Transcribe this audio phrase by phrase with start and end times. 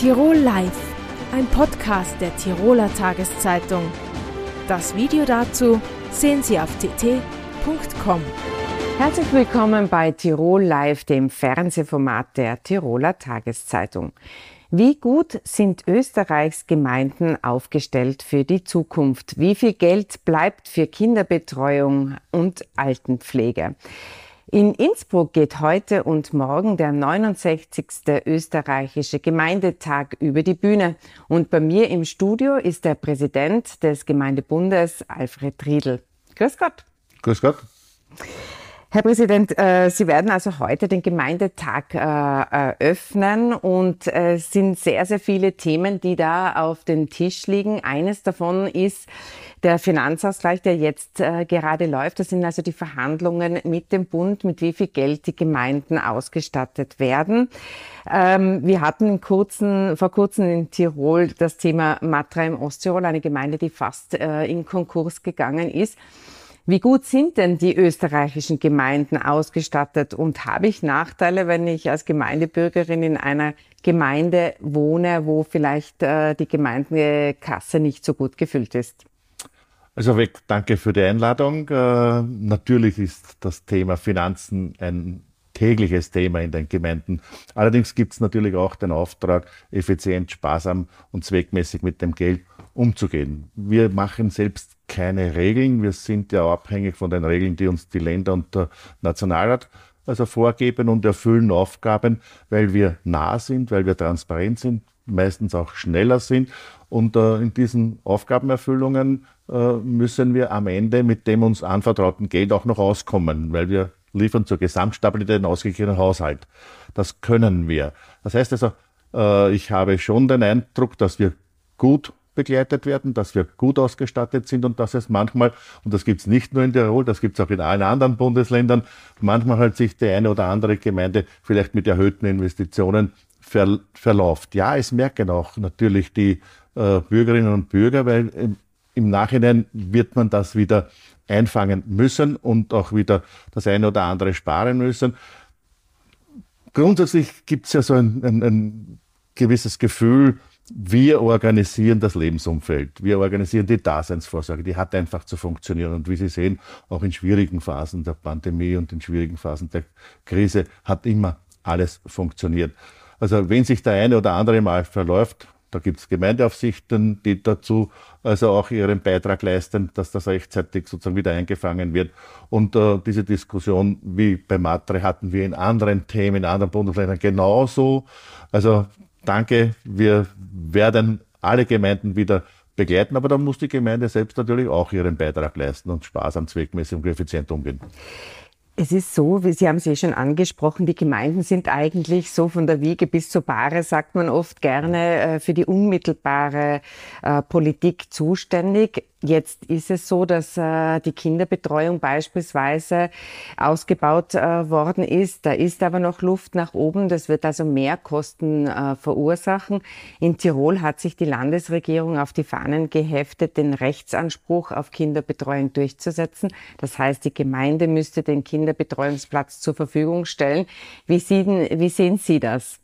[0.00, 0.94] Tirol Live,
[1.30, 3.82] ein Podcast der Tiroler Tageszeitung.
[4.66, 5.78] Das Video dazu
[6.10, 8.22] sehen Sie auf tt.com.
[8.96, 14.12] Herzlich willkommen bei Tirol Live, dem Fernsehformat der Tiroler Tageszeitung.
[14.70, 19.38] Wie gut sind Österreichs Gemeinden aufgestellt für die Zukunft?
[19.38, 23.74] Wie viel Geld bleibt für Kinderbetreuung und Altenpflege?
[24.52, 27.86] In Innsbruck geht heute und morgen der 69.
[28.26, 30.96] österreichische Gemeindetag über die Bühne.
[31.28, 36.02] Und bei mir im Studio ist der Präsident des Gemeindebundes, Alfred Riedl.
[36.34, 36.84] Grüß Gott.
[37.22, 37.58] Grüß Gott.
[38.92, 44.80] Herr Präsident, äh, Sie werden also heute den Gemeindetag äh, eröffnen und äh, es sind
[44.80, 47.84] sehr, sehr viele Themen, die da auf dem Tisch liegen.
[47.84, 49.06] Eines davon ist
[49.62, 52.18] der Finanzausgleich, der jetzt gerade läuft.
[52.18, 56.98] Das sind also die Verhandlungen mit dem Bund, mit wie viel Geld die Gemeinden ausgestattet
[56.98, 57.48] werden.
[58.10, 63.58] Ähm, wir hatten kurzen, vor kurzem in Tirol das Thema Matra im Osttirol, eine Gemeinde,
[63.58, 65.96] die fast in Konkurs gegangen ist.
[66.66, 72.04] Wie gut sind denn die österreichischen Gemeinden ausgestattet und habe ich Nachteile, wenn ich als
[72.04, 79.04] Gemeindebürgerin in einer Gemeinde wohne, wo vielleicht äh, die Gemeindekasse nicht so gut gefüllt ist?
[79.94, 81.68] Also weg, danke für die Einladung.
[81.68, 85.24] Äh, natürlich ist das Thema Finanzen ein
[85.54, 87.20] tägliches Thema in den Gemeinden.
[87.54, 93.50] Allerdings gibt es natürlich auch den Auftrag, effizient, sparsam und zweckmäßig mit dem Geld umzugehen.
[93.56, 95.82] Wir machen selbst keine Regeln.
[95.82, 98.68] Wir sind ja abhängig von den Regeln, die uns die Länder und der
[99.00, 99.70] Nationalrat
[100.04, 105.74] also vorgeben und erfüllen Aufgaben, weil wir nah sind, weil wir transparent sind, meistens auch
[105.74, 106.50] schneller sind.
[106.88, 112.52] Und äh, in diesen Aufgabenerfüllungen äh, müssen wir am Ende mit dem uns anvertrauten Geld
[112.52, 116.48] auch noch auskommen, weil wir liefern zur Gesamtstabilität einen ausgeglichenen Haushalt.
[116.94, 117.92] Das können wir.
[118.24, 118.72] Das heißt also,
[119.14, 121.34] äh, ich habe schon den Eindruck, dass wir
[121.78, 125.52] gut begleitet werden, dass wir gut ausgestattet sind und dass es manchmal,
[125.84, 128.16] und das gibt es nicht nur in Tirol, das gibt es auch in allen anderen
[128.16, 128.82] Bundesländern,
[129.20, 134.54] manchmal halt sich die eine oder andere Gemeinde vielleicht mit erhöhten Investitionen ver, verläuft.
[134.54, 136.40] Ja, es merken auch natürlich die
[136.74, 138.56] äh, Bürgerinnen und Bürger, weil im,
[138.94, 140.88] im Nachhinein wird man das wieder
[141.28, 145.14] einfangen müssen und auch wieder das eine oder andere sparen müssen.
[146.72, 148.98] Grundsätzlich gibt es ja so ein, ein, ein
[149.34, 150.38] gewisses Gefühl,
[150.72, 155.92] wir organisieren das Lebensumfeld, wir organisieren die Daseinsvorsorge, die hat einfach zu funktionieren.
[155.94, 159.84] Und wie Sie sehen, auch in schwierigen Phasen der Pandemie und in schwierigen Phasen der
[160.24, 162.72] Krise hat immer alles funktioniert.
[163.18, 167.92] Also wenn sich der eine oder andere mal verläuft, da gibt es Gemeindeaufsichten, die dazu
[168.22, 172.10] also auch ihren Beitrag leisten, dass das rechtzeitig sozusagen wieder eingefangen wird.
[172.48, 177.18] Und äh, diese Diskussion wie bei Matre hatten wir in anderen Themen, in anderen Bundesländern
[177.18, 178.04] genauso.
[178.50, 178.86] Also
[179.24, 182.44] danke, wir werden alle Gemeinden wieder
[182.76, 186.96] begleiten, aber da muss die Gemeinde selbst natürlich auch ihren Beitrag leisten und sparsam, zweckmäßig
[186.96, 187.80] und effizient umgehen.
[188.76, 192.48] Es ist so, wie Sie haben es ja schon angesprochen, die Gemeinden sind eigentlich so
[192.48, 196.80] von der Wiege bis zur Bahre, sagt man oft gerne, äh, für die unmittelbare
[197.22, 199.04] äh, Politik zuständig.
[199.22, 203.10] Jetzt ist es so, dass äh, die Kinderbetreuung beispielsweise
[203.58, 205.44] ausgebaut äh, worden ist.
[205.44, 207.10] Da ist aber noch Luft nach oben.
[207.10, 209.82] Das wird also mehr Kosten äh, verursachen.
[210.20, 216.50] In Tirol hat sich die Landesregierung auf die Fahnen geheftet, den Rechtsanspruch auf Kinderbetreuung durchzusetzen.
[216.78, 220.64] Das heißt, die Gemeinde müsste den Kinderbetreuungsplatz zur Verfügung stellen.
[221.06, 222.80] Wie sehen, wie sehen Sie das?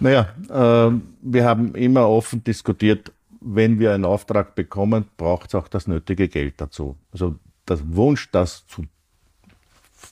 [0.00, 3.10] Naja, äh, wir haben immer offen diskutiert,
[3.44, 6.96] wenn wir einen Auftrag bekommen, braucht es auch das nötige Geld dazu.
[7.12, 7.36] Also
[7.68, 8.84] der Wunsch, das zu,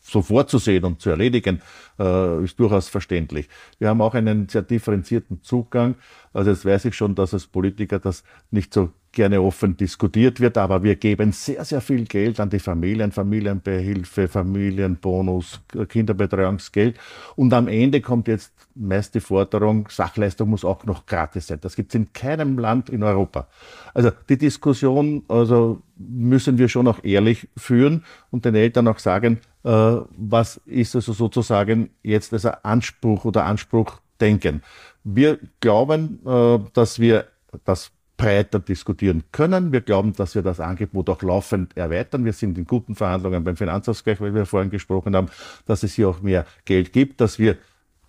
[0.02, 1.62] so vorzusehen und zu erledigen,
[2.00, 3.48] äh, ist durchaus verständlich.
[3.78, 5.96] Wir haben auch einen sehr differenzierten Zugang.
[6.32, 10.56] Also jetzt weiß ich schon, dass als Politiker das nicht so gerne offen diskutiert wird,
[10.56, 16.98] aber wir geben sehr, sehr viel Geld an die Familien, Familienbehilfe, Familienbonus, Kinderbetreuungsgeld.
[17.34, 21.58] Und am Ende kommt jetzt meist die Forderung, Sachleistung muss auch noch gratis sein.
[21.60, 23.48] Das gibt es in keinem Land in Europa.
[23.94, 29.40] Also die Diskussion also müssen wir schon auch ehrlich führen und den Eltern auch sagen,
[29.64, 34.62] äh, was ist also sozusagen jetzt als Anspruch oder Anspruch denken.
[35.04, 37.26] Wir glauben, äh, dass wir
[37.64, 39.72] das breiter diskutieren können.
[39.72, 42.24] Wir glauben, dass wir das Angebot auch laufend erweitern.
[42.26, 45.28] Wir sind in guten Verhandlungen beim Finanzausgleich, weil wir vorhin gesprochen haben,
[45.64, 47.56] dass es hier auch mehr Geld gibt, dass wir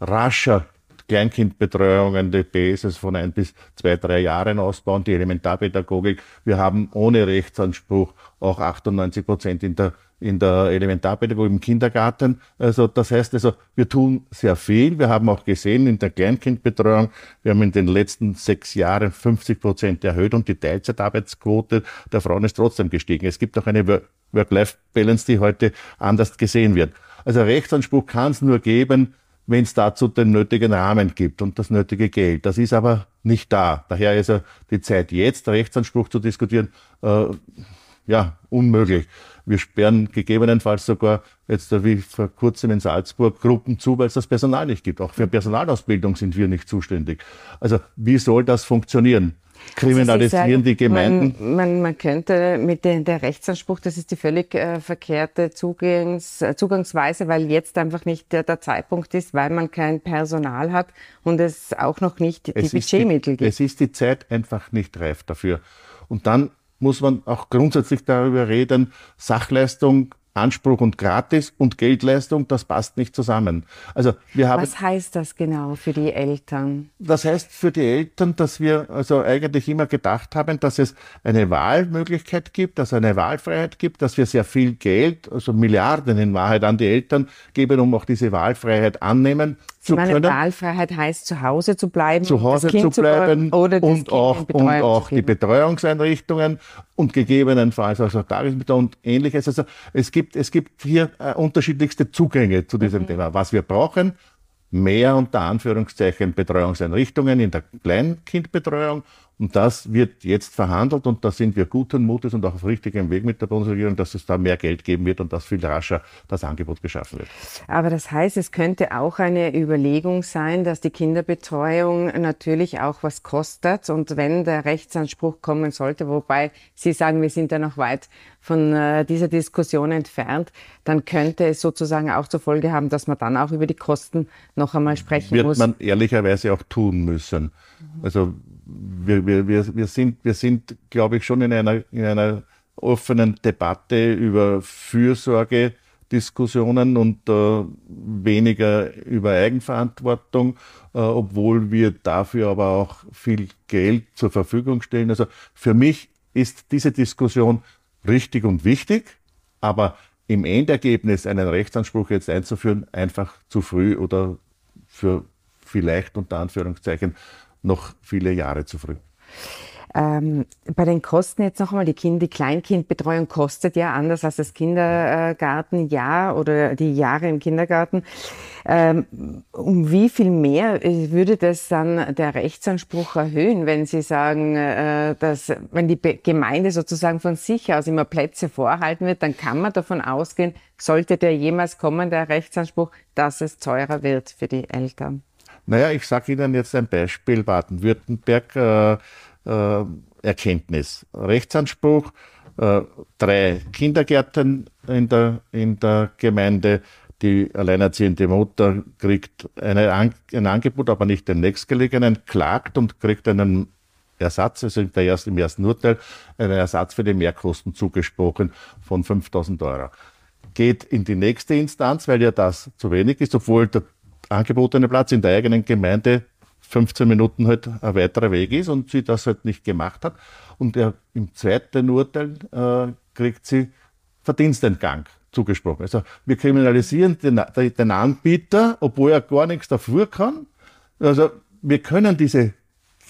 [0.02, 0.66] rascher
[1.12, 6.24] Kleinkindbetreuungen, die BSS von ein bis zwei, drei Jahren ausbauen, die Elementarpädagogik.
[6.46, 9.92] Wir haben ohne Rechtsanspruch auch 98 Prozent in der
[10.22, 12.40] in der Elementarpädagogik im Kindergarten.
[12.60, 15.00] Also das heißt also, wir tun sehr viel.
[15.00, 17.10] Wir haben auch gesehen in der Kleinkindbetreuung,
[17.42, 22.44] wir haben in den letzten sechs Jahren 50 Prozent erhöht und die Teilzeitarbeitsquote der Frauen
[22.44, 23.26] ist trotzdem gestiegen.
[23.26, 26.94] Es gibt auch eine Work-Life-Balance, die heute anders gesehen wird.
[27.26, 29.16] Also Rechtsanspruch kann es nur geben,
[29.52, 32.46] wenn es dazu den nötigen Rahmen gibt und das nötige Geld.
[32.46, 33.86] Das ist aber nicht da.
[33.90, 36.70] Daher ist ja die Zeit jetzt, Rechtsanspruch zu diskutieren,
[37.02, 37.26] äh,
[38.08, 39.08] ja, unmöglich.
[39.46, 44.28] Wir sperren gegebenenfalls sogar jetzt wie vor kurzem in Salzburg Gruppen zu, weil es das
[44.28, 45.02] Personal nicht gibt.
[45.02, 47.24] Auch für Personalausbildung sind wir nicht zuständig.
[47.60, 49.36] Also wie soll das funktionieren?
[49.76, 51.36] Kriminalisieren ja, die Gemeinden?
[51.40, 56.42] Man, man, man könnte mit den, der Rechtsanspruch, das ist die völlig äh, verkehrte Zugangs,
[56.42, 60.88] äh, Zugangsweise, weil jetzt einfach nicht der, der, Zeitpunkt ist, weil man kein Personal hat
[61.24, 63.50] und es auch noch nicht die Budgetmittel gibt.
[63.50, 65.62] Es ist die Zeit einfach nicht reif dafür.
[66.08, 72.64] Und dann muss man auch grundsätzlich darüber reden, Sachleistung Anspruch und Gratis und Geldleistung, das
[72.64, 73.66] passt nicht zusammen.
[73.94, 74.62] Also wir haben.
[74.62, 76.90] Was heißt das genau für die Eltern?
[77.00, 81.50] Das heißt für die Eltern, dass wir also eigentlich immer gedacht haben, dass es eine
[81.50, 86.34] Wahlmöglichkeit gibt, dass es eine Wahlfreiheit gibt, dass wir sehr viel Geld, also Milliarden in
[86.34, 90.32] Wahrheit an die Eltern geben, um auch diese Wahlfreiheit annehmen zu meine, können.
[90.32, 95.10] Wahlfreiheit heißt, zu Hause zu bleiben, zu Hause zu bleiben oder und auch, und auch
[95.10, 96.60] die Betreuungseinrichtungen
[96.96, 99.48] und gegebenenfalls also Tagesbetreuung und ähnliches.
[99.48, 103.08] Also es gibt, es gibt hier äh, unterschiedlichste Zugänge zu diesem mhm.
[103.08, 103.34] Thema.
[103.34, 104.14] Was wir brauchen,
[104.72, 109.04] mehr unter Anführungszeichen Betreuungseinrichtungen in der Kleinkindbetreuung
[109.42, 113.10] und das wird jetzt verhandelt und da sind wir guten Mutes und auch auf richtigem
[113.10, 116.04] Weg mit der Bundesregierung, dass es da mehr Geld geben wird und dass viel rascher
[116.28, 117.30] das Angebot geschaffen wird.
[117.68, 123.24] Aber das heißt, es könnte auch eine Überlegung sein, dass die Kinderbetreuung natürlich auch was
[123.24, 128.10] kostet und wenn der Rechtsanspruch kommen sollte, wobei Sie sagen, wir sind ja noch weit
[128.42, 130.52] von äh, dieser Diskussion entfernt,
[130.84, 134.28] dann könnte es sozusagen auch zur Folge haben, dass man dann auch über die Kosten
[134.56, 135.58] noch einmal sprechen wird muss.
[135.58, 137.52] Wird man ehrlicherweise auch tun müssen.
[138.04, 138.36] Also
[138.66, 142.44] wir, wir, wir, wir sind, wir sind, glaube ich, schon in einer, in einer
[142.76, 150.58] offenen Debatte über Fürsorgediskussionen und äh, weniger über Eigenverantwortung,
[150.94, 155.10] äh, obwohl wir dafür aber auch viel Geld zur Verfügung stellen.
[155.10, 157.64] Also für mich ist diese Diskussion
[158.08, 159.18] richtig und wichtig,
[159.60, 159.98] aber
[160.28, 164.38] im Endergebnis einen Rechtsanspruch jetzt einzuführen, einfach zu früh oder
[164.88, 165.26] für
[165.60, 167.16] vielleicht unter Anführungszeichen
[167.62, 168.96] noch viele Jahre zu früh.
[169.94, 174.38] Ähm, bei den Kosten jetzt noch einmal, die, kind, die Kleinkindbetreuung kostet ja anders als
[174.38, 178.04] das Kindergartenjahr oder die Jahre im Kindergarten.
[178.64, 185.16] Ähm, um wie viel mehr würde das dann der Rechtsanspruch erhöhen, wenn Sie sagen, äh,
[185.16, 189.74] dass wenn die Gemeinde sozusagen von sich aus immer Plätze vorhalten wird, dann kann man
[189.74, 195.24] davon ausgehen, sollte der jemals kommen, der Rechtsanspruch, dass es teurer wird für die Eltern.
[195.66, 198.56] Naja, ich sage Ihnen jetzt ein Beispiel Baden-Württemberg.
[198.56, 198.98] Äh,
[199.46, 199.86] äh,
[200.22, 201.06] Erkenntnis.
[201.14, 202.12] Rechtsanspruch,
[202.58, 202.82] äh,
[203.18, 206.82] drei Kindergärten in der, in der Gemeinde.
[207.22, 213.68] Die alleinerziehende Mutter kriegt eine, ein Angebot, aber nicht den nächstgelegenen, klagt und kriegt einen
[214.18, 215.98] Ersatz, also der erst, im ersten Urteil,
[216.38, 219.90] einen Ersatz für die Mehrkosten zugesprochen von 5000 Euro.
[220.56, 223.84] Geht in die nächste Instanz, weil ja das zu wenig ist, obwohl der
[224.32, 226.24] angebotene Platz in der eigenen Gemeinde
[226.62, 230.16] 15 Minuten halt ein weiterer Weg ist und sie das halt nicht gemacht hat.
[230.58, 233.70] Und er, im zweiten Urteil äh, kriegt sie
[234.24, 235.84] Verdienstentgang zugesprochen.
[235.84, 240.46] Also wir kriminalisieren den, den Anbieter, obwohl er gar nichts dafür kann.
[241.00, 242.54] Also wir können diese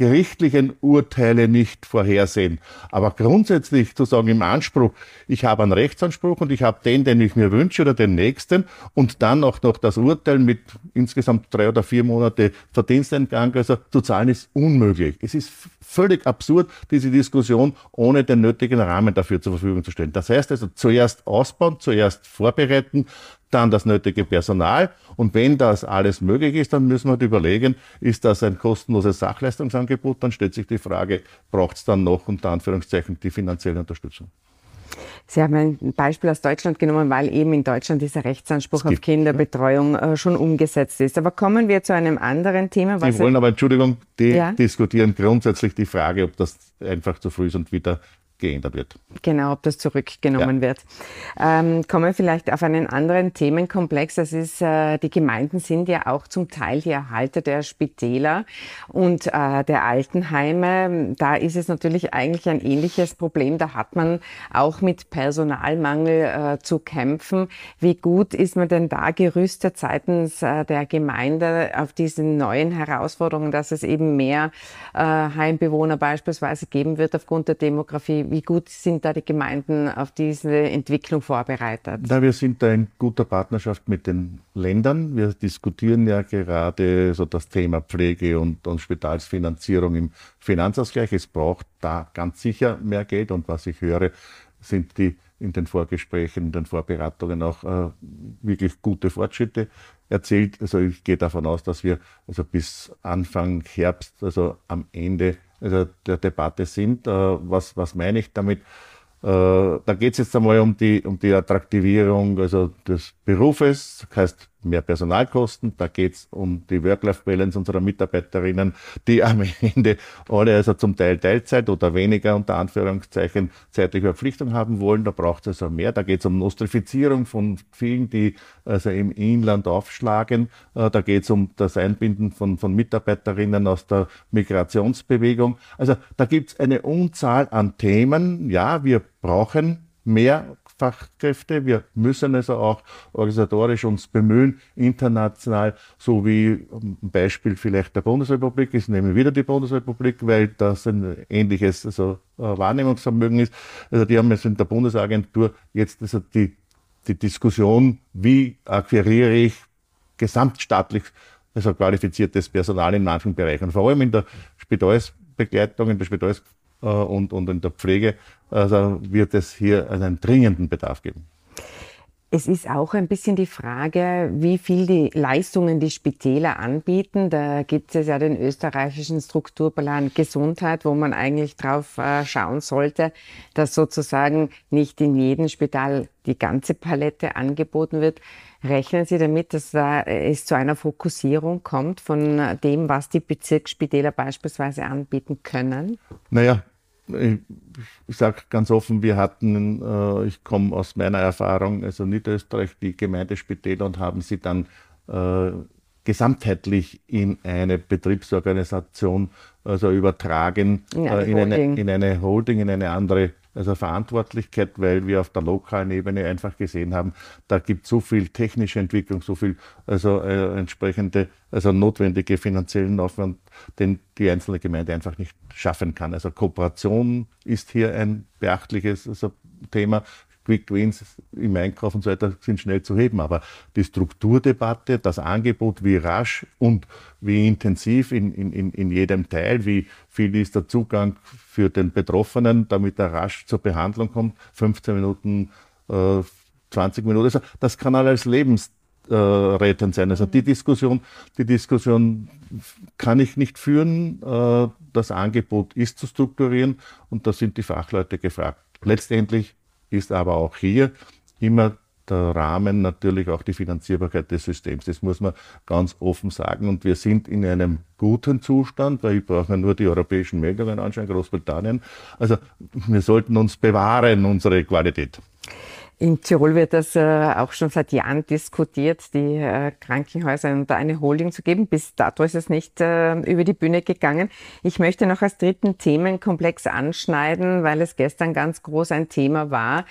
[0.02, 2.60] gerichtlichen Urteile nicht vorhersehen.
[2.90, 4.94] Aber grundsätzlich zu sagen im Anspruch,
[5.28, 8.66] ich habe einen Rechtsanspruch und ich habe den, den ich mir wünsche oder den nächsten
[8.96, 10.58] und dann auch noch das Urteil mit
[10.96, 15.18] insgesamt drei oder vier Monate Verdienstentgang also zu zahlen, ist unmöglich.
[15.22, 20.14] Es ist völlig absurd, diese Diskussion ohne den nötigen Rahmen dafür zur Verfügung zu stellen.
[20.14, 23.06] Das heißt also zuerst ausbauen, zuerst vorbereiten,
[23.52, 24.92] dann das nötige Personal.
[25.16, 29.20] Und wenn das alles möglich ist, dann müssen wir halt überlegen, ist das ein kostenloses
[29.20, 30.24] Sachleistungsangebot?
[30.24, 34.28] Dann stellt sich die Frage, braucht es dann noch unter Anführungszeichen die finanzielle Unterstützung?
[35.28, 39.96] Sie haben ein Beispiel aus Deutschland genommen, weil eben in Deutschland dieser Rechtsanspruch auf Kinderbetreuung
[39.96, 41.18] äh, schon umgesetzt ist.
[41.18, 43.00] Aber kommen wir zu einem anderen Thema.
[43.00, 44.52] Was die wollen aber, Entschuldigung, die ja?
[44.52, 48.02] diskutieren grundsätzlich die Frage, ob das einfach zu früh ist und wieder
[48.42, 48.96] geändert wird.
[49.22, 50.62] Genau, ob das zurückgenommen ja.
[50.62, 50.80] wird.
[51.40, 54.16] Ähm, kommen wir vielleicht auf einen anderen Themenkomplex.
[54.16, 58.46] Das ist, äh, die Gemeinden sind ja auch zum Teil die Erhalter der Spitäler
[58.90, 61.14] und äh, der Altenheime.
[61.18, 63.58] Da ist es natürlich eigentlich ein ähnliches Problem.
[63.58, 64.20] Da hat man
[64.52, 67.48] auch mit Personalmangel äh, zu kämpfen.
[67.80, 73.52] Wie gut ist man denn da gerüstet seitens äh, der Gemeinde auf diese neuen Herausforderungen,
[73.52, 74.52] dass es eben mehr
[74.94, 78.31] äh, Heimbewohner beispielsweise geben wird aufgrund der Demografie?
[78.32, 82.00] Wie gut sind da die Gemeinden auf diese Entwicklung vorbereitet?
[82.08, 85.18] Na, wir sind da in guter Partnerschaft mit den Ländern.
[85.18, 91.12] Wir diskutieren ja gerade so das Thema Pflege und, und Spitalsfinanzierung im Finanzausgleich.
[91.12, 94.12] Es braucht da ganz sicher mehr Geld und was ich höre,
[94.62, 97.92] sind die in den Vorgesprächen, in den Vorberatungen auch äh,
[98.42, 99.68] wirklich gute Fortschritte
[100.08, 100.62] erzielt.
[100.62, 105.88] Also ich gehe davon aus, dass wir also bis Anfang Herbst, also am Ende also
[106.06, 107.08] der Debatte sind.
[107.08, 108.60] Äh, was, was meine ich damit?
[109.24, 114.18] Äh, da geht es jetzt einmal um die, um die Attraktivierung also des Berufes, das
[114.18, 115.74] heißt mehr Personalkosten.
[115.78, 118.74] Da geht es um die Work-Life-Balance unserer Mitarbeiterinnen,
[119.08, 119.98] die am Ende
[120.30, 125.04] alle also zum Teil Teilzeit oder weniger unter Anführungszeichen zeitliche Verpflichtung haben wollen.
[125.04, 125.92] Da braucht es also mehr.
[125.92, 130.50] Da geht es um Nostrifizierung von vielen, die also im Inland aufschlagen.
[130.76, 135.58] Äh, da geht es um das Einbinden von, von Mitarbeiterinnen aus der Migrationsbewegung.
[135.78, 138.50] Also da gibt es eine Unzahl an Themen.
[138.50, 141.64] Ja, wir brauchen mehr Fachkräfte.
[141.68, 142.82] Wir müssen also auch
[143.14, 149.32] organisatorisch uns bemühen, international, so wie ein Beispiel vielleicht der Bundesrepublik ist, nehmen wir wieder
[149.32, 153.54] die Bundesrepublik, weil das ein ähnliches also, äh, Wahrnehmungsvermögen ist.
[153.92, 156.58] Also die haben jetzt in der Bundesagentur jetzt also die,
[157.08, 159.54] die Diskussion, wie akquiriere ich
[160.18, 161.04] gesamtstaatlich
[161.54, 164.26] also qualifiziertes Personal in manchen Bereichen, vor allem in der
[164.58, 166.44] Spitalsbegleitung, in der Spitals äh,
[166.82, 168.16] und, und in der Pflege,
[168.50, 171.26] also wird es hier einen dringenden Bedarf geben.
[172.34, 177.30] Es ist auch ein bisschen die Frage, wie viel die Leistungen die Spitäler anbieten.
[177.30, 183.12] Da gibt es ja den österreichischen Strukturplan Gesundheit, wo man eigentlich drauf äh, schauen sollte,
[183.54, 188.22] dass sozusagen nicht in jedem Spital die ganze Palette angeboten wird.
[188.64, 194.86] Rechnen Sie damit, dass es zu einer Fokussierung kommt von dem, was die Bezirksspitäler beispielsweise
[194.86, 195.98] anbieten können?
[196.30, 196.64] Naja,
[197.08, 202.96] ich, sage ganz offen, wir hatten, äh, ich komme aus meiner Erfahrung, also Niederösterreich, die
[202.96, 204.68] Gemeindespitäler und haben sie dann
[205.08, 205.52] äh,
[206.04, 209.30] gesamtheitlich in eine Betriebsorganisation
[209.64, 214.80] also übertragen, in eine, äh, in, eine, in eine Holding, in eine andere also Verantwortlichkeit,
[214.80, 217.14] weil wir auf der lokalen Ebene einfach gesehen haben,
[217.48, 223.38] da gibt so viel technische Entwicklung, so viel also äh, entsprechende, also notwendige finanziellen Aufwand,
[223.80, 226.14] den die einzelne Gemeinde einfach nicht schaffen kann.
[226.14, 229.34] Also Kooperation ist hier ein beachtliches also
[229.70, 230.04] Thema.
[230.46, 233.20] Quick Wins im Einkauf und so weiter sind schnell zu heben.
[233.20, 233.42] Aber
[233.76, 236.88] die Strukturdebatte, das Angebot, wie rasch und
[237.20, 242.68] wie intensiv in, in, in jedem Teil, wie viel ist der Zugang für den Betroffenen,
[242.68, 245.50] damit er rasch zur Behandlung kommt, 15 Minuten,
[245.90, 246.22] äh,
[246.72, 250.10] 20 Minuten, also das kann alles lebensrettend sein.
[250.10, 251.02] Also die Diskussion,
[251.38, 252.30] die Diskussion
[252.98, 254.22] kann ich nicht führen.
[254.24, 256.80] Äh, das Angebot ist zu strukturieren
[257.10, 258.60] und da sind die Fachleute gefragt.
[258.84, 259.56] Letztendlich
[259.92, 260.92] ist aber auch hier
[261.40, 261.78] immer
[262.10, 264.86] der Rahmen natürlich auch die Finanzierbarkeit des Systems.
[264.86, 265.34] Das muss man
[265.66, 266.68] ganz offen sagen.
[266.68, 271.08] Und wir sind in einem guten Zustand, weil ich brauche nur die europäischen Meldungen anschauen,
[271.08, 271.82] Großbritannien.
[272.20, 272.38] Also
[272.88, 275.20] wir sollten uns bewahren, unsere Qualität.
[276.02, 277.00] In Tirol wird das äh,
[277.38, 281.68] auch schon seit Jahren diskutiert, die äh, Krankenhäuser unter eine Holding zu geben.
[281.68, 284.32] Bis dato ist es nicht äh, über die Bühne gegangen.
[284.64, 289.86] Ich möchte noch als dritten Themenkomplex anschneiden, weil es gestern ganz groß ein Thema war.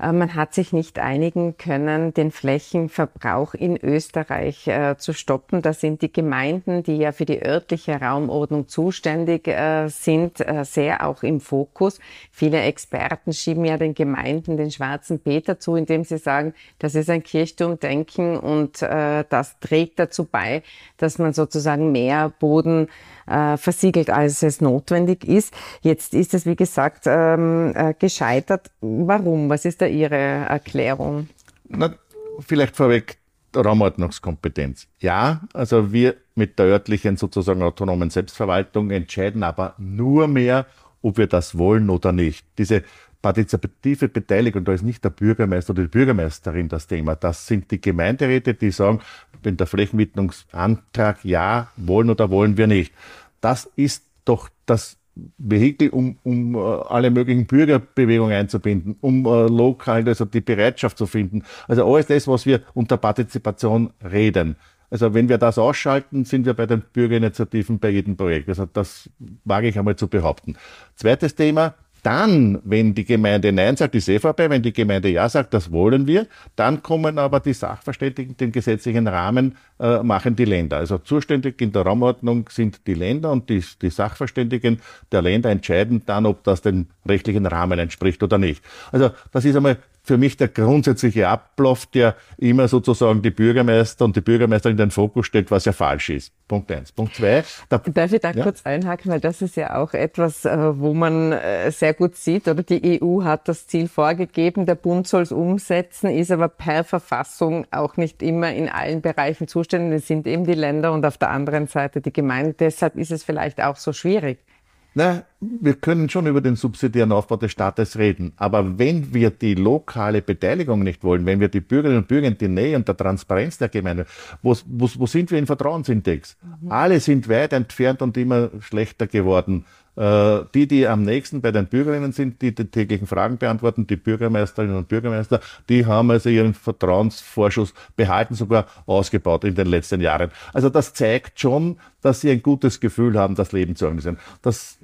[0.00, 5.62] Äh, man hat sich nicht einigen können, den Flächenverbrauch in Österreich äh, zu stoppen.
[5.62, 11.22] Da sind die Gemeinden, die ja für die örtliche Raumordnung zuständig äh, sind, sehr auch
[11.22, 11.98] im Fokus.
[12.30, 17.10] Viele Experten schieben ja den Gemeinden den schwarzen Peter zu, indem sie sagen, das ist
[17.10, 20.62] ein Kirchturmdenken und das trägt dazu bei,
[20.96, 22.88] dass man sozusagen mehr Boden
[23.26, 25.52] versiegelt, als es notwendig ist.
[25.82, 28.70] Jetzt ist es, wie gesagt, ähm, äh, gescheitert.
[28.80, 29.48] Warum?
[29.48, 30.16] Was ist da Ihre
[30.48, 31.28] Erklärung?
[31.68, 31.94] Na,
[32.40, 33.18] vielleicht vorweg
[33.54, 34.86] Raumordnungskompetenz.
[35.00, 40.66] Ja, also wir mit der örtlichen sozusagen autonomen Selbstverwaltung entscheiden aber nur mehr,
[41.00, 42.44] ob wir das wollen oder nicht.
[42.58, 42.82] Diese
[43.22, 47.16] partizipative Beteiligung, da ist nicht der Bürgermeister oder die Bürgermeisterin das Thema.
[47.16, 49.00] Das sind die Gemeinderäte, die sagen,
[49.42, 52.92] wenn der Flächenwidmungsantrag ja, wollen oder wollen wir nicht.
[53.40, 54.98] Das ist doch das
[55.38, 61.06] Vehikel, um, um äh, alle möglichen Bürgerbewegungen einzubinden, um äh, lokal also die Bereitschaft zu
[61.06, 61.42] finden.
[61.68, 64.56] Also alles das, was wir unter Partizipation reden.
[64.90, 68.48] Also wenn wir das ausschalten, sind wir bei den Bürgerinitiativen bei jedem Projekt.
[68.48, 69.10] Also das
[69.44, 70.56] wage ich einmal zu behaupten.
[70.94, 71.74] Zweites Thema,
[72.06, 74.48] dann, wenn die Gemeinde Nein sagt, ist eh vorbei.
[74.48, 79.08] Wenn die Gemeinde Ja sagt, das wollen wir, dann kommen aber die Sachverständigen, den gesetzlichen
[79.08, 80.76] Rahmen äh, machen die Länder.
[80.76, 86.02] Also zuständig in der Raumordnung sind die Länder und die, die Sachverständigen der Länder entscheiden
[86.06, 88.62] dann, ob das den rechtlichen Rahmen entspricht oder nicht.
[88.92, 94.14] Also das ist einmal für mich der grundsätzliche Ablauf, der immer sozusagen die Bürgermeister und
[94.14, 96.32] die Bürgermeisterin in den Fokus stellt, was ja falsch ist.
[96.46, 96.92] Punkt eins.
[96.92, 97.42] Punkt zwei.
[97.68, 98.42] Darf ich da ja?
[98.44, 102.46] kurz einhaken, weil das ist ja auch etwas, äh, wo man äh, sehr gut sieht,
[102.46, 106.84] oder die EU hat das Ziel vorgegeben, der Bund soll es umsetzen, ist aber per
[106.84, 110.02] Verfassung auch nicht immer in allen Bereichen zuständig.
[110.02, 112.54] Es sind eben die Länder und auf der anderen Seite die Gemeinden.
[112.60, 114.38] Deshalb ist es vielleicht auch so schwierig.
[114.98, 118.32] Na, wir können schon über den subsidiären Aufbau des Staates reden.
[118.36, 122.38] Aber wenn wir die lokale Beteiligung nicht wollen, wenn wir die Bürgerinnen und Bürger in
[122.38, 124.06] die Nähe und der Transparenz der Gemeinde,
[124.42, 126.38] wo, wo, wo sind wir in Vertrauensindex?
[126.62, 126.72] Mhm.
[126.72, 129.66] Alle sind weit entfernt und immer schlechter geworden.
[129.96, 133.96] Äh, die, die am nächsten bei den Bürgerinnen sind, die die täglichen Fragen beantworten, die
[133.96, 140.30] Bürgermeisterinnen und Bürgermeister, die haben also ihren Vertrauensvorschuss behalten, sogar ausgebaut in den letzten Jahren.
[140.52, 144.18] Also das zeigt schon, dass sie ein gutes Gefühl haben, das Leben zu organisieren.
[144.42, 144.78] Das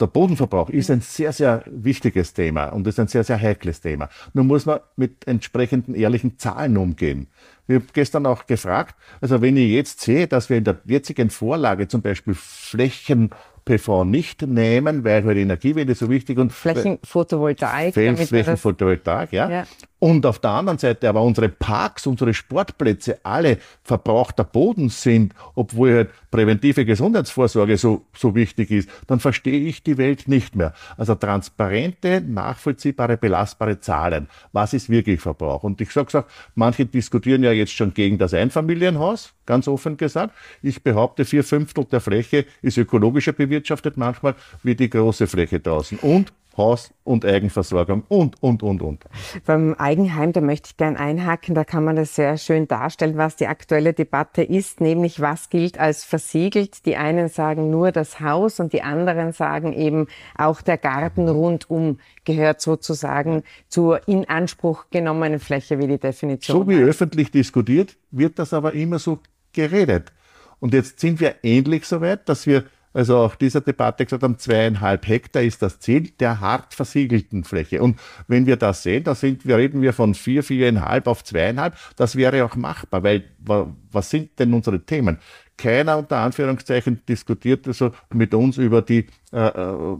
[0.00, 4.08] der Bodenverbrauch ist ein sehr, sehr wichtiges Thema und ist ein sehr, sehr heikles Thema.
[4.32, 7.28] Nun muss man mit entsprechenden ehrlichen Zahlen umgehen.
[7.66, 11.30] Wir haben gestern auch gefragt, also wenn ich jetzt sehe, dass wir in der jetzigen
[11.30, 13.30] Vorlage zum Beispiel Flächen
[13.64, 17.94] PV nicht nehmen, weil halt Energiewende so wichtig und Flächenphotovoltaik.
[17.94, 19.50] Flächenphotovoltaik, ja.
[19.50, 19.64] ja.
[20.02, 25.94] Und auf der anderen Seite aber unsere Parks, unsere Sportplätze alle verbrauchter Boden sind, obwohl
[25.94, 30.74] halt präventive Gesundheitsvorsorge so, so wichtig ist, dann verstehe ich die Welt nicht mehr.
[30.96, 34.26] Also transparente, nachvollziehbare, belastbare Zahlen.
[34.50, 35.62] Was ist wirklich Verbrauch?
[35.62, 36.24] Und ich sage auch,
[36.56, 40.34] manche diskutieren ja jetzt schon gegen das Einfamilienhaus, ganz offen gesagt.
[40.62, 46.00] Ich behaupte, vier Fünftel der Fläche ist ökologischer bewirtschaftet manchmal wie die große Fläche draußen.
[46.00, 49.04] Und Haus- und Eigenversorgung und, und, und, und.
[49.46, 53.36] Beim Eigenheim, da möchte ich gern einhaken, da kann man das sehr schön darstellen, was
[53.36, 56.86] die aktuelle Debatte ist, nämlich was gilt als versiegelt.
[56.86, 61.98] Die einen sagen nur das Haus und die anderen sagen eben auch der Garten rundum
[62.24, 66.58] gehört sozusagen zur in Anspruch genommenen Fläche, wie die Definition.
[66.58, 66.88] So wie heißt.
[66.88, 69.18] öffentlich diskutiert, wird das aber immer so
[69.52, 70.12] geredet.
[70.60, 74.38] Und jetzt sind wir endlich so weit, dass wir also auch dieser Debatte gesagt haben,
[74.38, 77.82] zweieinhalb Hektar ist das Ziel der hart versiegelten Fläche.
[77.82, 81.76] Und wenn wir das sehen, da sind, wir reden wir von vier, viereinhalb auf zweieinhalb,
[81.96, 83.24] das wäre auch machbar, weil
[83.90, 85.18] was sind denn unsere Themen?
[85.56, 89.96] Keiner unter Anführungszeichen diskutiert also mit uns über die äh, äh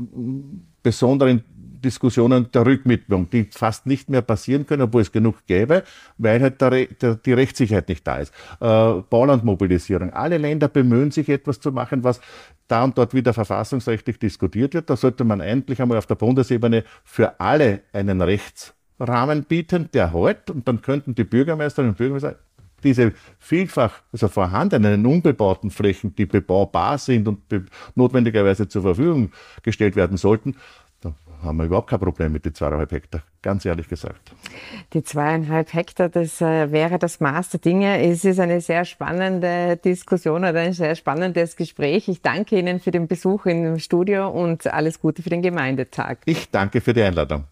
[0.83, 1.45] besonderen
[1.83, 5.83] Diskussionen der Rückmittlung, die fast nicht mehr passieren können, obwohl es genug gäbe,
[6.19, 8.33] weil halt der, der, die Rechtssicherheit nicht da ist.
[8.61, 10.11] Äh, Baulandmobilisierung.
[10.13, 12.21] Alle Länder bemühen sich etwas zu machen, was
[12.69, 14.89] da und dort wieder verfassungsrechtlich diskutiert wird.
[14.89, 20.51] Da sollte man endlich einmal auf der Bundesebene für alle einen Rechtsrahmen bieten, der halt,
[20.51, 22.39] und dann könnten die Bürgermeisterinnen und Bürgermeister
[22.83, 27.41] diese vielfach also vorhandenen unbebauten Flächen, die bebaubar sind und
[27.95, 30.57] notwendigerweise zur Verfügung gestellt werden sollten,
[31.43, 34.33] haben wir überhaupt kein Problem mit den zweieinhalb Hektar, ganz ehrlich gesagt.
[34.93, 38.03] Die zweieinhalb Hektar, das äh, wäre das Maß der Dinge.
[38.03, 42.09] Es ist eine sehr spannende Diskussion oder ein sehr spannendes Gespräch.
[42.09, 46.19] Ich danke Ihnen für den Besuch im Studio und alles Gute für den Gemeindetag.
[46.25, 47.45] Ich danke für die Einladung.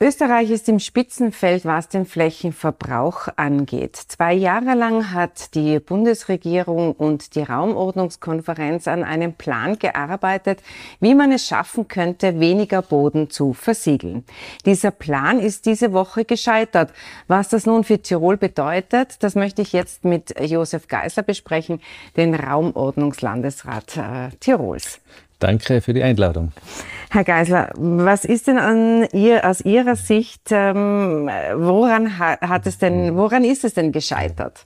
[0.00, 3.96] Österreich ist im Spitzenfeld, was den Flächenverbrauch angeht.
[3.96, 10.62] Zwei Jahre lang hat die Bundesregierung und die Raumordnungskonferenz an einem Plan gearbeitet,
[11.00, 14.24] wie man es schaffen könnte, weniger Boden zu versiegeln.
[14.64, 16.92] Dieser Plan ist diese Woche gescheitert.
[17.26, 21.80] Was das nun für Tirol bedeutet, das möchte ich jetzt mit Josef Geisler besprechen,
[22.16, 25.00] den Raumordnungslandesrat äh, Tirols.
[25.38, 26.52] Danke für die Einladung.
[27.10, 33.16] Herr Geisler, was ist denn an ihr, aus Ihrer Sicht, ähm, woran hat es denn,
[33.16, 34.62] woran ist es denn gescheitert?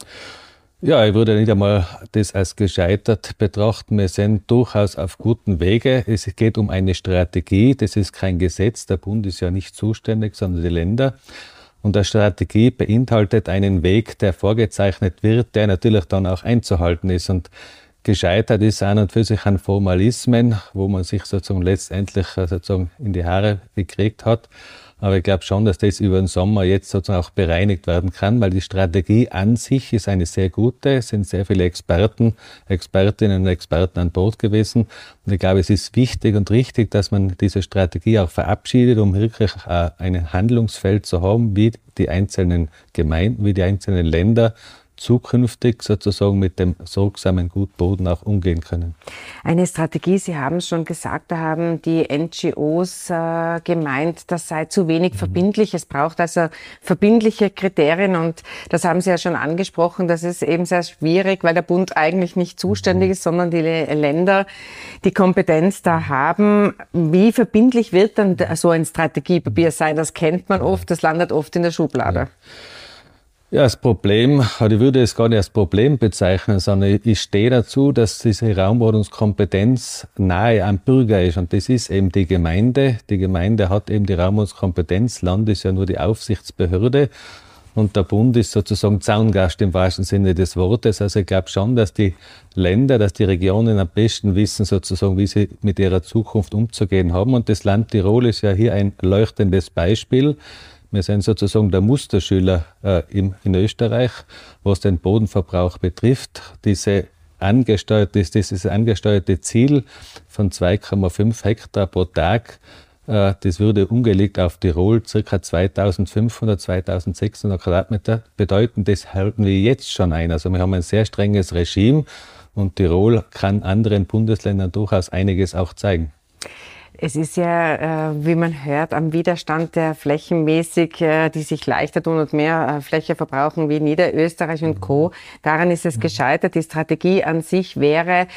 [0.85, 3.99] Ja, ich würde nicht einmal das als gescheitert betrachten.
[3.99, 6.03] Wir sind durchaus auf gutem Wege.
[6.09, 7.77] Es geht um eine Strategie.
[7.77, 8.87] Das ist kein Gesetz.
[8.87, 11.15] Der Bund ist ja nicht zuständig, sondern die Länder.
[11.83, 17.31] Und eine Strategie beinhaltet einen Weg, der vorgezeichnet wird, der natürlich dann auch einzuhalten ist.
[17.31, 17.49] Und
[18.03, 22.91] gescheitert ist an und für sich an Formalismen, wo man sich sozusagen letztendlich äh, sozusagen
[22.99, 24.49] in die Haare gekriegt hat.
[25.03, 28.41] Aber ich glaube schon, dass das über den Sommer jetzt sozusagen auch bereinigt werden kann,
[28.41, 30.91] weil die Strategie an sich ist eine sehr gute.
[30.91, 32.37] Es sind sehr viele Experten,
[32.69, 34.87] Expertinnen und Experten an Bord gewesen.
[35.27, 39.13] Und ich glaube, es ist wichtig und richtig, dass man diese Strategie auch verabschiedet, um
[39.13, 44.55] wirklich äh, ein Handlungsfeld zu haben, wie die einzelnen Gemeinden, wie die einzelnen Länder
[45.03, 48.95] zukünftig sozusagen mit dem sorgsamen Gutboden auch umgehen können.
[49.43, 54.67] Eine Strategie, Sie haben es schon gesagt, da haben die NGOs äh, gemeint, das sei
[54.67, 55.19] zu wenig mhm.
[55.19, 55.75] verbindlich.
[55.75, 56.47] Es braucht also
[56.81, 60.07] verbindliche Kriterien und das haben Sie ja schon angesprochen.
[60.07, 63.13] Das ist eben sehr schwierig, weil der Bund eigentlich nicht zuständig mhm.
[63.13, 64.47] ist, sondern die Länder
[65.05, 66.75] die Kompetenz da haben.
[66.93, 69.97] Wie verbindlich wird dann so ein Strategiepapier sein?
[69.97, 72.21] Das kennt man oft, das landet oft in der Schublade.
[72.21, 72.29] Ja.
[73.55, 77.93] Ja, das Problem, ich würde es gar nicht als Problem bezeichnen, sondern ich stehe dazu,
[77.93, 81.37] dass diese Raumordnungskompetenz nahe am Bürger ist.
[81.37, 82.97] Und das ist eben die Gemeinde.
[83.11, 85.21] Die Gemeinde hat eben die Raumordnungskompetenz.
[85.21, 87.11] Land ist ja nur die Aufsichtsbehörde.
[87.75, 91.03] Und der Bund ist sozusagen Zaungast im wahrsten Sinne des Wortes.
[91.03, 92.15] Also ich glaube schon, dass die
[92.55, 97.35] Länder, dass die Regionen am besten wissen, sozusagen, wie sie mit ihrer Zukunft umzugehen haben.
[97.35, 100.39] Und das Land Tirol ist ja hier ein leuchtendes Beispiel.
[100.93, 104.11] Wir sind sozusagen der Musterschüler äh, im, in Österreich,
[104.63, 106.43] was den Bodenverbrauch betrifft.
[106.67, 107.07] Diese
[107.39, 109.85] angesteuerte, dieses angesteuerte Ziel
[110.29, 112.61] von 2,5 Hektar pro Tag,
[113.07, 118.85] äh, das würde umgelegt auf Tirol circa 2500, 2600 Quadratmeter bedeuten.
[118.85, 120.31] Das halten wir jetzt schon ein.
[120.31, 122.05] Also wir haben ein sehr strenges Regime
[122.55, 126.13] und Tirol kann anderen Bundesländern durchaus einiges auch zeigen.
[127.05, 132.01] Es ist ja, äh, wie man hört, am Widerstand der flächenmäßig, äh, die sich leichter
[132.01, 135.11] tun und mehr äh, Fläche verbrauchen wie Niederösterreich und Co.
[135.43, 136.55] Daran ist es gescheitert.
[136.55, 138.29] Die Strategie an sich wäre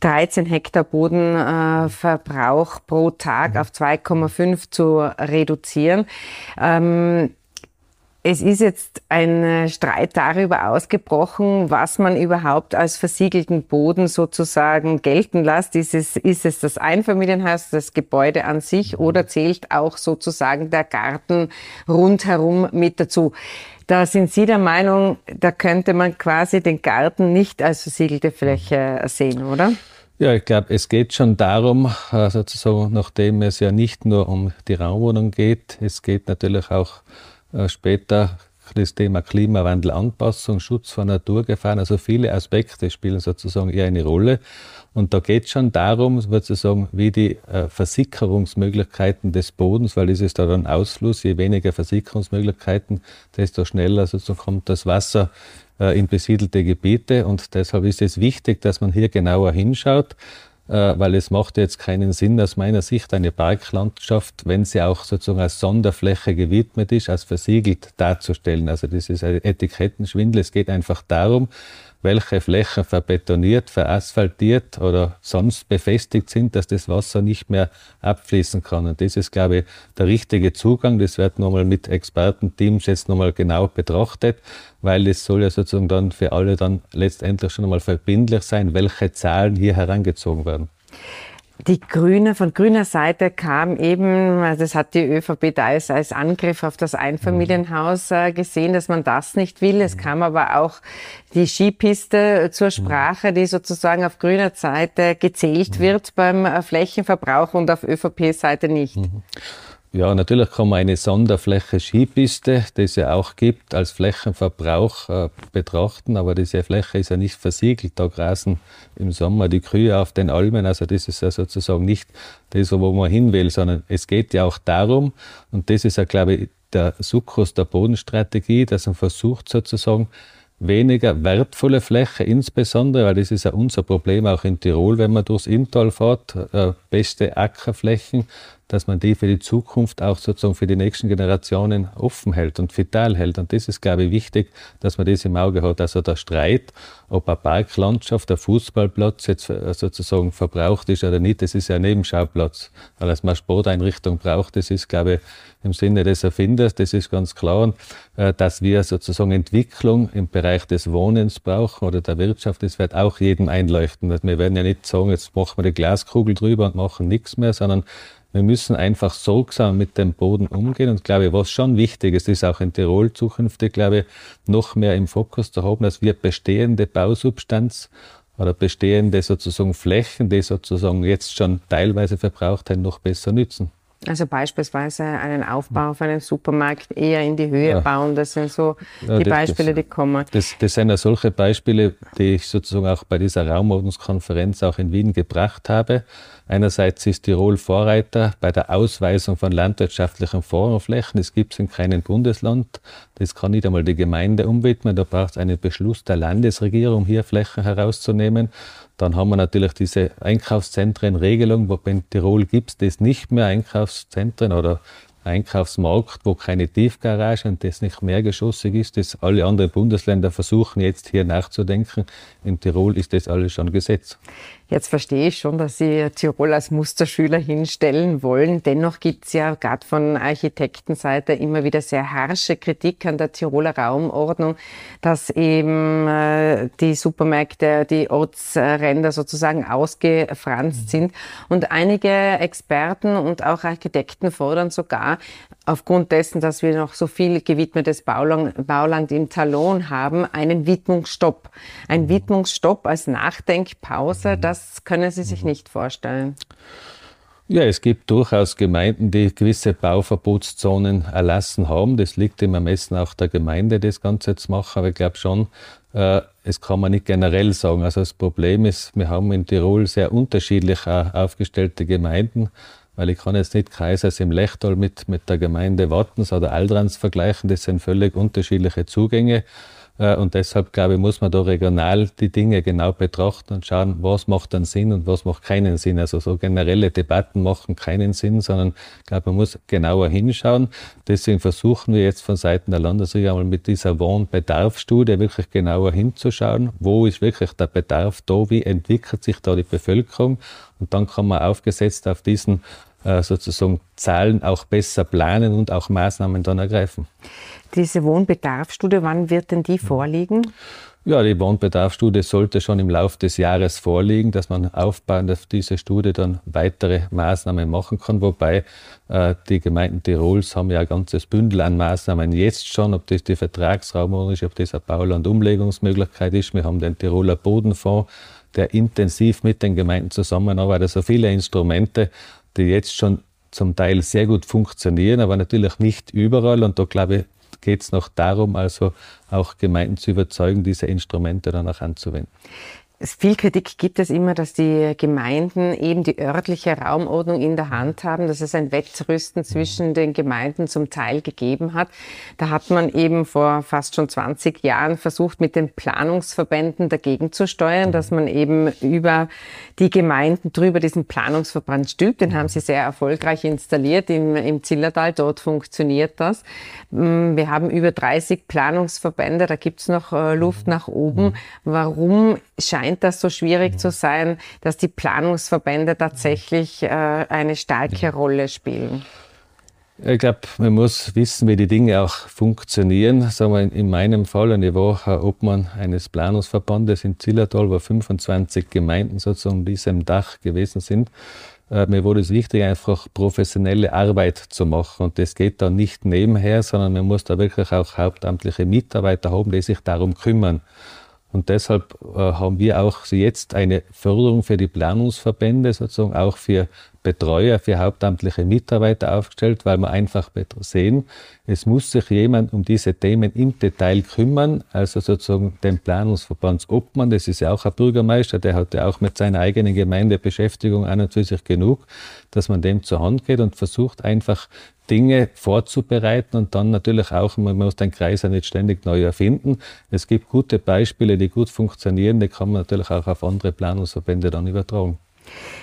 [0.00, 6.06] 13 Hektar Bodenverbrauch pro Tag auf 2,5 zu reduzieren.
[8.26, 15.44] Es ist jetzt ein Streit darüber ausgebrochen, was man überhaupt als versiegelten Boden sozusagen gelten
[15.44, 15.76] lässt.
[15.76, 20.84] Ist es, ist es das Einfamilienhaus, das Gebäude an sich oder zählt auch sozusagen der
[20.84, 21.50] Garten
[21.86, 23.32] rundherum mit dazu?
[23.88, 29.02] Da sind Sie der Meinung, da könnte man quasi den Garten nicht als versiegelte Fläche
[29.04, 29.72] sehen, oder?
[30.18, 34.52] Ja, ich glaube, es geht schon darum, äh, sozusagen, nachdem es ja nicht nur um
[34.66, 37.33] die Raumwohnung geht, es geht natürlich auch äh,
[37.68, 38.38] später
[38.74, 44.40] das Thema Klimawandel, Anpassung, Schutz von Naturgefahren, also viele Aspekte spielen sozusagen eher eine Rolle.
[44.94, 50.20] Und da geht es schon darum, sozusagen, wie die äh, Versickerungsmöglichkeiten des Bodens, weil das
[50.20, 53.00] ist da dann Ausfluss, je weniger Versickerungsmöglichkeiten,
[53.36, 55.30] desto schneller sozusagen kommt das Wasser
[55.80, 57.26] äh, in besiedelte Gebiete.
[57.26, 60.16] Und deshalb ist es wichtig, dass man hier genauer hinschaut.
[60.66, 65.04] Äh, weil es macht jetzt keinen Sinn aus meiner Sicht eine Parklandschaft, wenn sie auch
[65.04, 68.70] sozusagen als Sonderfläche gewidmet ist, als versiegelt darzustellen.
[68.70, 70.40] Also das ist ein Etikettenschwindel.
[70.40, 71.48] Es geht einfach darum,
[72.04, 77.70] welche Flächen verbetoniert, verasphaltiert oder sonst befestigt sind, dass das Wasser nicht mehr
[78.02, 78.86] abfließen kann.
[78.86, 79.64] Und das ist, glaube ich,
[79.96, 80.98] der richtige Zugang.
[80.98, 84.38] Das wird nochmal mit Expertenteams jetzt nochmal genau betrachtet,
[84.82, 89.10] weil es soll ja sozusagen dann für alle dann letztendlich schon einmal verbindlich sein, welche
[89.12, 90.68] Zahlen hier herangezogen werden.
[91.68, 96.10] Die Grüne, von grüner Seite kam eben, also das hat die ÖVP da als, als
[96.10, 99.80] Angriff auf das Einfamilienhaus äh, gesehen, dass man das nicht will.
[99.80, 100.80] Es kam aber auch
[101.32, 107.70] die Skipiste zur Sprache, die sozusagen auf grüner Seite gezählt wird beim äh, Flächenverbrauch und
[107.70, 108.98] auf ÖVP-Seite nicht.
[109.94, 115.28] Ja, natürlich kann man eine Sonderfläche Skipiste, die es ja auch gibt, als Flächenverbrauch äh,
[115.52, 117.92] betrachten, aber diese Fläche ist ja nicht versiegelt.
[117.94, 118.58] Da grasen
[118.96, 122.08] im Sommer die Kühe auf den Almen, also das ist ja sozusagen nicht
[122.50, 125.12] das, wo man hin will, sondern es geht ja auch darum,
[125.52, 130.08] und das ist ja, glaube ich, der Sukkus der Bodenstrategie, dass man versucht sozusagen,
[130.60, 135.24] weniger wertvolle Fläche, insbesondere, weil das ist ja unser Problem auch in Tirol, wenn man
[135.24, 138.26] durchs Inntal fährt, äh, beste Ackerflächen,
[138.68, 142.76] dass man die für die Zukunft auch sozusagen für die nächsten Generationen offen hält und
[142.76, 143.38] vital hält.
[143.38, 144.50] Und das ist, glaube ich, wichtig,
[144.80, 145.80] dass man das im Auge hat.
[145.80, 146.72] Also der Streit,
[147.08, 151.82] ob eine Parklandschaft, der Fußballplatz jetzt sozusagen verbraucht ist oder nicht, das ist ja ein
[151.82, 152.70] Nebenschauplatz.
[152.98, 155.20] Weil es man Sporteinrichtung braucht, das ist, glaube ich,
[155.64, 157.72] im Sinne des Erfinders, das ist ganz klar,
[158.16, 162.94] äh, dass wir sozusagen Entwicklung im Bereich des Wohnens brauchen oder der Wirtschaft, das wird
[162.94, 164.10] auch jedem einleuchten.
[164.10, 167.52] Wir werden ja nicht sagen, jetzt machen wir die Glaskugel drüber und machen nichts mehr,
[167.52, 167.84] sondern
[168.34, 172.44] wir müssen einfach sorgsam mit dem Boden umgehen und glaube, was schon wichtig ist, ist
[172.44, 174.06] auch in Tirol zukünftig, glaube
[174.46, 177.90] noch mehr im Fokus zu haben, dass wir bestehende Bausubstanz
[178.36, 183.70] oder bestehende sozusagen Flächen, die sozusagen jetzt schon teilweise verbraucht haben, noch besser nützen.
[184.06, 187.80] Also beispielsweise einen Aufbau auf einen Supermarkt eher in die Höhe ja.
[187.80, 190.24] bauen, das sind so ja, die das, Beispiele, die kommen.
[190.32, 194.92] Das, das sind ja solche Beispiele, die ich sozusagen auch bei dieser Raumordnungskonferenz auch in
[194.92, 196.04] Wien gebracht habe.
[196.46, 201.16] Einerseits ist Tirol Vorreiter bei der Ausweisung von landwirtschaftlichen Vorflächen.
[201.16, 202.80] Das gibt es in keinem Bundesland.
[203.14, 204.94] Das kann nicht einmal die Gemeinde umwidmen.
[204.94, 208.50] Da braucht es einen Beschluss der Landesregierung, hier Flächen herauszunehmen.
[208.96, 214.52] Dann haben wir natürlich diese Einkaufszentrenregelung, wo in Tirol gibt es das nicht mehr, Einkaufszentren
[214.52, 214.80] oder
[215.24, 218.96] Einkaufsmarkt, wo keine Tiefgarage und das nicht mehrgeschossig ist.
[218.98, 222.04] Das alle anderen Bundesländer versuchen jetzt hier nachzudenken.
[222.44, 224.18] In Tirol ist das alles schon Gesetz.
[224.68, 228.62] Jetzt verstehe ich schon, dass Sie Tirol als Musterschüler hinstellen wollen.
[228.62, 233.76] Dennoch gibt es ja gerade von Architektenseite immer wieder sehr harsche Kritik an der Tiroler
[233.76, 234.56] Raumordnung,
[235.02, 241.12] dass eben äh, die Supermärkte, die Ortsränder sozusagen ausgefranst sind.
[241.50, 245.18] Und einige Experten und auch Architekten fordern sogar,
[245.66, 251.50] aufgrund dessen, dass wir noch so viel gewidmetes Bauland, Bauland im Talon haben, einen Widmungsstopp.
[251.86, 256.36] Ein Widmungsstopp als Nachdenkpause, das können Sie sich nicht vorstellen.
[257.46, 261.98] Ja, es gibt durchaus Gemeinden, die gewisse Bauverbotszonen erlassen haben.
[261.98, 264.78] Das liegt im Ermessen auch der Gemeinde, das Ganze zu machen.
[264.78, 265.48] Aber ich glaube schon,
[265.92, 267.82] äh, es kann man nicht generell sagen.
[267.82, 272.50] Also das Problem ist, wir haben in Tirol sehr unterschiedlich aufgestellte Gemeinden
[272.96, 276.96] weil ich kann jetzt nicht Kaisers im Lechtal mit, mit der Gemeinde Wattens oder Aldrans
[276.96, 277.48] vergleichen.
[277.48, 279.44] Das sind völlig unterschiedliche Zugänge.
[279.98, 283.96] Äh, und deshalb, glaube ich, muss man da regional die Dinge genau betrachten und schauen,
[284.00, 285.98] was macht dann Sinn und was macht keinen Sinn.
[285.98, 290.68] Also so generelle Debatten machen keinen Sinn, sondern ich glaube, man muss genauer hinschauen.
[291.06, 296.70] Deswegen versuchen wir jetzt von Seiten der Landesregierung einmal mit dieser Wohnbedarfsstudie wirklich genauer hinzuschauen,
[296.80, 300.38] wo ist wirklich der Bedarf da, wie entwickelt sich da die Bevölkerung.
[300.80, 302.62] Und dann kann man aufgesetzt auf diesen
[303.04, 307.06] sozusagen Zahlen auch besser planen und auch Maßnahmen dann ergreifen.
[307.74, 310.46] Diese Wohnbedarfsstudie, wann wird denn die vorliegen?
[311.06, 315.76] Ja, die Wohnbedarfsstudie sollte schon im Laufe des Jahres vorliegen, dass man aufbauend auf diese
[315.76, 318.22] Studie dann weitere Maßnahmen machen kann.
[318.22, 318.64] Wobei
[319.08, 323.22] äh, die Gemeinden Tirols haben ja ein ganzes Bündel an Maßnahmen jetzt schon, ob das
[323.22, 326.54] die Vertragsraumordnung ist, ob das eine Baulandumlegungsmöglichkeit ist.
[326.54, 328.10] Wir haben den Tiroler Bodenfonds,
[328.56, 330.84] der intensiv mit den Gemeinden zusammenarbeitet.
[330.84, 332.10] Also viele Instrumente,
[332.56, 336.62] die jetzt schon zum Teil sehr gut funktionieren, aber natürlich nicht überall.
[336.62, 337.24] Und da glaube ich,
[337.60, 338.92] geht es noch darum, also
[339.30, 342.30] auch Gemeinden zu überzeugen, diese Instrumente dann auch anzuwenden.
[343.06, 348.02] Viel Kritik gibt es immer, dass die Gemeinden eben die örtliche Raumordnung in der Hand
[348.02, 351.88] haben, dass es ein Wettrüsten zwischen den Gemeinden zum Teil gegeben hat.
[352.38, 357.46] Da hat man eben vor fast schon 20 Jahren versucht, mit den Planungsverbänden dagegen zu
[357.46, 359.28] steuern, dass man eben über
[359.78, 362.22] die Gemeinden drüber diesen Planungsverband stülpt.
[362.22, 365.12] Den haben sie sehr erfolgreich installiert im, im Zillertal.
[365.12, 366.42] Dort funktioniert das.
[366.90, 371.34] Mm, wir haben über 30 Planungsverbände, da gibt es noch äh, Luft nach oben.
[371.64, 378.48] Warum scheint das so schwierig zu sein, dass die Planungsverbände tatsächlich äh, eine starke Rolle
[378.48, 379.04] spielen.
[379.98, 383.30] Ich glaube, man muss wissen, wie die Dinge auch funktionieren.
[383.30, 389.20] Sagen wir in meinem Fall, eine Woche Obmann eines Planungsverbandes in Zillertal, wo 25 Gemeinden
[389.20, 391.10] sozusagen in diesem Dach gewesen sind.
[391.70, 395.04] Äh, mir wurde es wichtig, einfach professionelle Arbeit zu machen.
[395.04, 399.52] Und das geht dann nicht nebenher, sondern man muss da wirklich auch hauptamtliche Mitarbeiter haben,
[399.52, 400.60] die sich darum kümmern.
[401.34, 406.68] Und deshalb äh, haben wir auch jetzt eine Förderung für die Planungsverbände, sozusagen auch für
[407.04, 411.04] Betreuer, für hauptamtliche Mitarbeiter aufgestellt, weil wir einfach sehen,
[411.46, 417.28] es muss sich jemand um diese Themen im Detail kümmern, also sozusagen den Planungsverbandsobmann, das
[417.28, 421.12] ist ja auch ein Bürgermeister, der hat ja auch mit seiner eigenen Gemeindebeschäftigung an und
[421.12, 421.86] für sich genug,
[422.30, 424.48] dass man dem zur Hand geht und versucht einfach
[424.90, 429.58] Dinge vorzubereiten und dann natürlich auch, man muss den Kreis ja nicht ständig neu erfinden.
[429.90, 434.30] Es gibt gute Beispiele, die gut funktionieren, die kann man natürlich auch auf andere Planungsverbände
[434.30, 434.98] dann übertragen.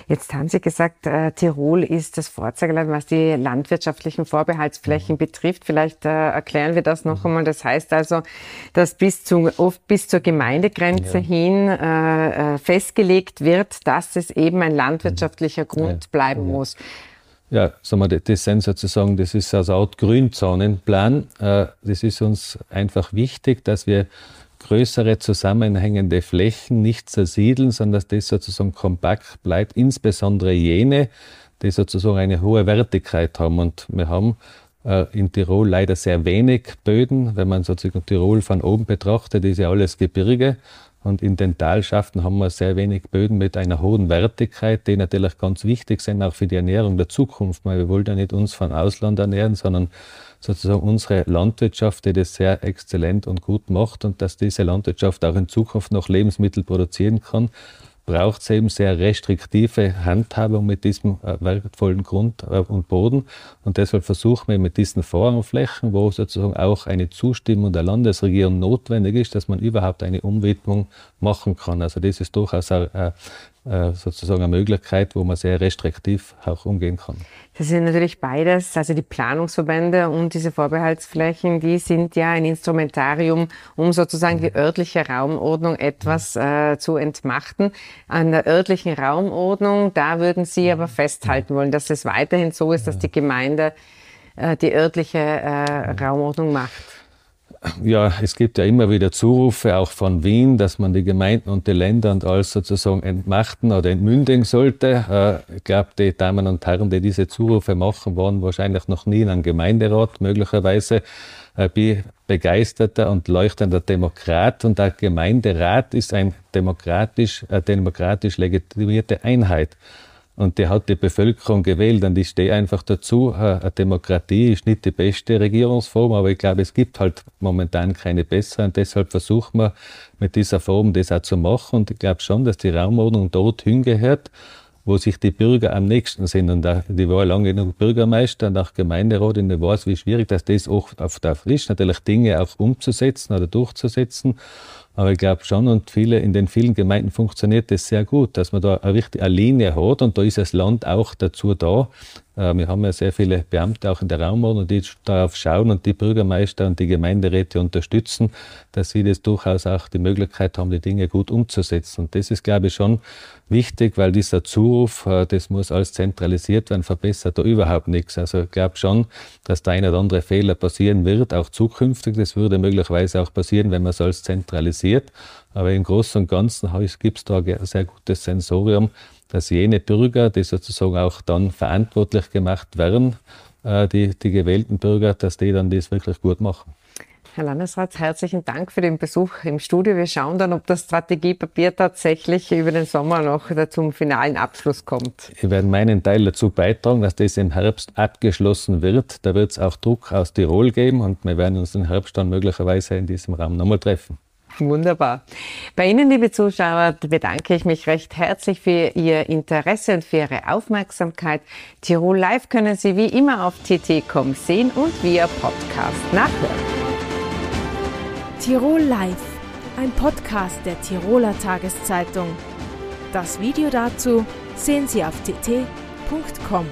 [0.08, 5.19] Jetzt haben Sie gesagt, äh, Tirol ist das Vorzeigeland, was die landwirtschaftlichen Vorbehaltsflächen mhm.
[5.19, 5.65] betrifft.
[5.65, 7.28] Vielleicht äh, erklären wir das noch mhm.
[7.28, 7.43] einmal.
[7.43, 8.21] Das heißt also,
[8.74, 11.24] dass bis, zu, oft bis zur Gemeindegrenze ja.
[11.24, 16.10] hin äh, äh festgelegt wird, dass es eben ein landwirtschaftlicher Grund ja.
[16.12, 16.54] bleiben ja.
[16.54, 16.76] muss.
[17.52, 21.28] Ja, sagen wir, das sind sozusagen, das ist also Art Grünzonenplan.
[21.39, 24.08] Äh, das ist uns einfach wichtig, dass wir
[24.71, 31.10] größere zusammenhängende Flächen nicht zersiedeln, sondern dass das sozusagen kompakt bleibt, insbesondere jene,
[31.62, 33.60] die sozusagen eine hohe Wertigkeit haben.
[33.60, 34.38] Und wir haben
[34.86, 37.36] äh, in Tirol leider sehr wenig Böden.
[37.36, 40.55] Wenn man sozusagen Tirol von oben betrachtet, ist ja alles Gebirge.
[41.04, 45.38] Und in den Talschaften haben wir sehr wenig Böden mit einer hohen Wertigkeit, die natürlich
[45.40, 47.66] ganz wichtig sind, auch für die Ernährung der Zukunft.
[47.66, 49.90] Weil wir wollen ja nicht uns von Ausland ernähren, sondern
[50.40, 55.36] sozusagen unsere Landwirtschaft, die das sehr exzellent und gut macht und dass diese Landwirtschaft auch
[55.36, 57.50] in Zukunft noch Lebensmittel produzieren kann
[58.12, 63.26] braucht es eben sehr restriktive Handhabung mit diesem äh, wertvollen Grund äh, und Boden.
[63.63, 69.15] Und deshalb versuchen wir mit diesen Vorrangflächen, wo sozusagen auch eine Zustimmung der Landesregierung notwendig
[69.15, 70.88] ist, dass man überhaupt eine Umwidmung
[71.21, 71.82] machen kann.
[71.82, 73.12] Also das ist durchaus eine, äh,
[73.63, 77.17] sozusagen eine Möglichkeit, wo man sehr restriktiv auch umgehen kann.
[77.58, 83.50] Das sind natürlich beides, also die Planungsverbände und diese Vorbehaltsflächen, die sind ja ein Instrumentarium,
[83.76, 87.71] um sozusagen die örtliche Raumordnung etwas äh, zu entmachten.
[88.08, 92.88] An der örtlichen Raumordnung, da würden Sie aber festhalten wollen, dass es weiterhin so ist,
[92.88, 93.74] dass die Gemeinde
[94.38, 97.01] äh, die örtliche äh, Raumordnung macht
[97.84, 101.67] ja, es gibt ja immer wieder Zurufe, auch von Wien, dass man die Gemeinden und
[101.67, 105.43] die Länder und alles sozusagen entmachten oder entmündigen sollte.
[105.47, 109.21] Äh, ich glaube, die Damen und Herren, die diese Zurufe machen, waren wahrscheinlich noch nie
[109.21, 111.04] in einem Gemeinderat, möglicherweise.
[111.58, 119.24] Ich bin begeisterter und leuchtender Demokrat und der Gemeinderat ist ein demokratisch, eine demokratisch legitimierte
[119.24, 119.76] Einheit.
[120.41, 123.32] Und die hat die Bevölkerung gewählt und ich stehe einfach dazu.
[123.32, 128.23] Eine Demokratie ist nicht die beste Regierungsform, aber ich glaube, es gibt halt momentan keine
[128.23, 129.75] bessere und deshalb versuchen wir
[130.17, 133.62] mit dieser Form das auch zu machen und ich glaube schon, dass die Raumordnung dort
[133.62, 134.32] hingehört,
[134.84, 136.49] wo sich die Bürger am nächsten sind.
[136.49, 140.41] Und die war lange genug Bürgermeister und auch Gemeinderat und ich weiß, wie schwierig das
[140.47, 144.39] ist, auch auf der ist, natürlich Dinge auch umzusetzen oder durchzusetzen.
[144.95, 148.51] Aber ich glaube schon, und viele, in den vielen Gemeinden funktioniert das sehr gut, dass
[148.51, 151.88] man da eine, richtige, Linie hat und da ist das Land auch dazu da.
[152.41, 155.86] Äh, wir haben ja sehr viele Beamte auch in der Raumordnung, die darauf schauen und
[155.86, 158.32] die Bürgermeister und die Gemeinderäte unterstützen,
[158.71, 162.01] dass sie das durchaus auch die Möglichkeit haben, die Dinge gut umzusetzen.
[162.01, 162.99] Und das ist, glaube ich, schon
[163.49, 168.17] wichtig, weil dieser Zuruf, äh, das muss alles zentralisiert werden, verbessert da überhaupt nichts.
[168.17, 169.06] Also ich glaube schon,
[169.43, 172.15] dass der eine oder andere Fehler passieren wird, auch zukünftig.
[172.15, 175.12] Das würde möglicherweise auch passieren, wenn man es alles zentralisiert.
[175.54, 178.89] Aber im Großen und Ganzen gibt es da ein sehr gutes Sensorium,
[179.32, 183.15] dass jene Bürger, die sozusagen auch dann verantwortlich gemacht werden,
[183.63, 186.74] äh, die, die gewählten Bürger, dass die dann das wirklich gut machen.
[187.34, 189.96] Herr Landesrat, herzlichen Dank für den Besuch im Studio.
[189.96, 195.32] Wir schauen dann, ob das Strategiepapier tatsächlich über den Sommer noch zum finalen Abschluss kommt.
[195.39, 199.26] Wir werden meinen Teil dazu beitragen, dass das im Herbst abgeschlossen wird.
[199.26, 202.28] Da wird es auch Druck aus Tirol geben und wir werden uns im Herbst dann
[202.28, 204.17] möglicherweise in diesem Raum nochmal treffen.
[204.60, 205.24] Wunderbar.
[205.76, 210.48] Bei Ihnen, liebe Zuschauer, bedanke ich mich recht herzlich für Ihr Interesse und für Ihre
[210.48, 211.42] Aufmerksamkeit.
[211.82, 216.82] Tirol Live können Sie wie immer auf tt.com sehen und via Podcast nachhören.
[218.40, 219.24] Tirol Live,
[219.78, 222.28] ein Podcast der Tiroler Tageszeitung.
[223.14, 226.66] Das Video dazu sehen Sie auf tt.com.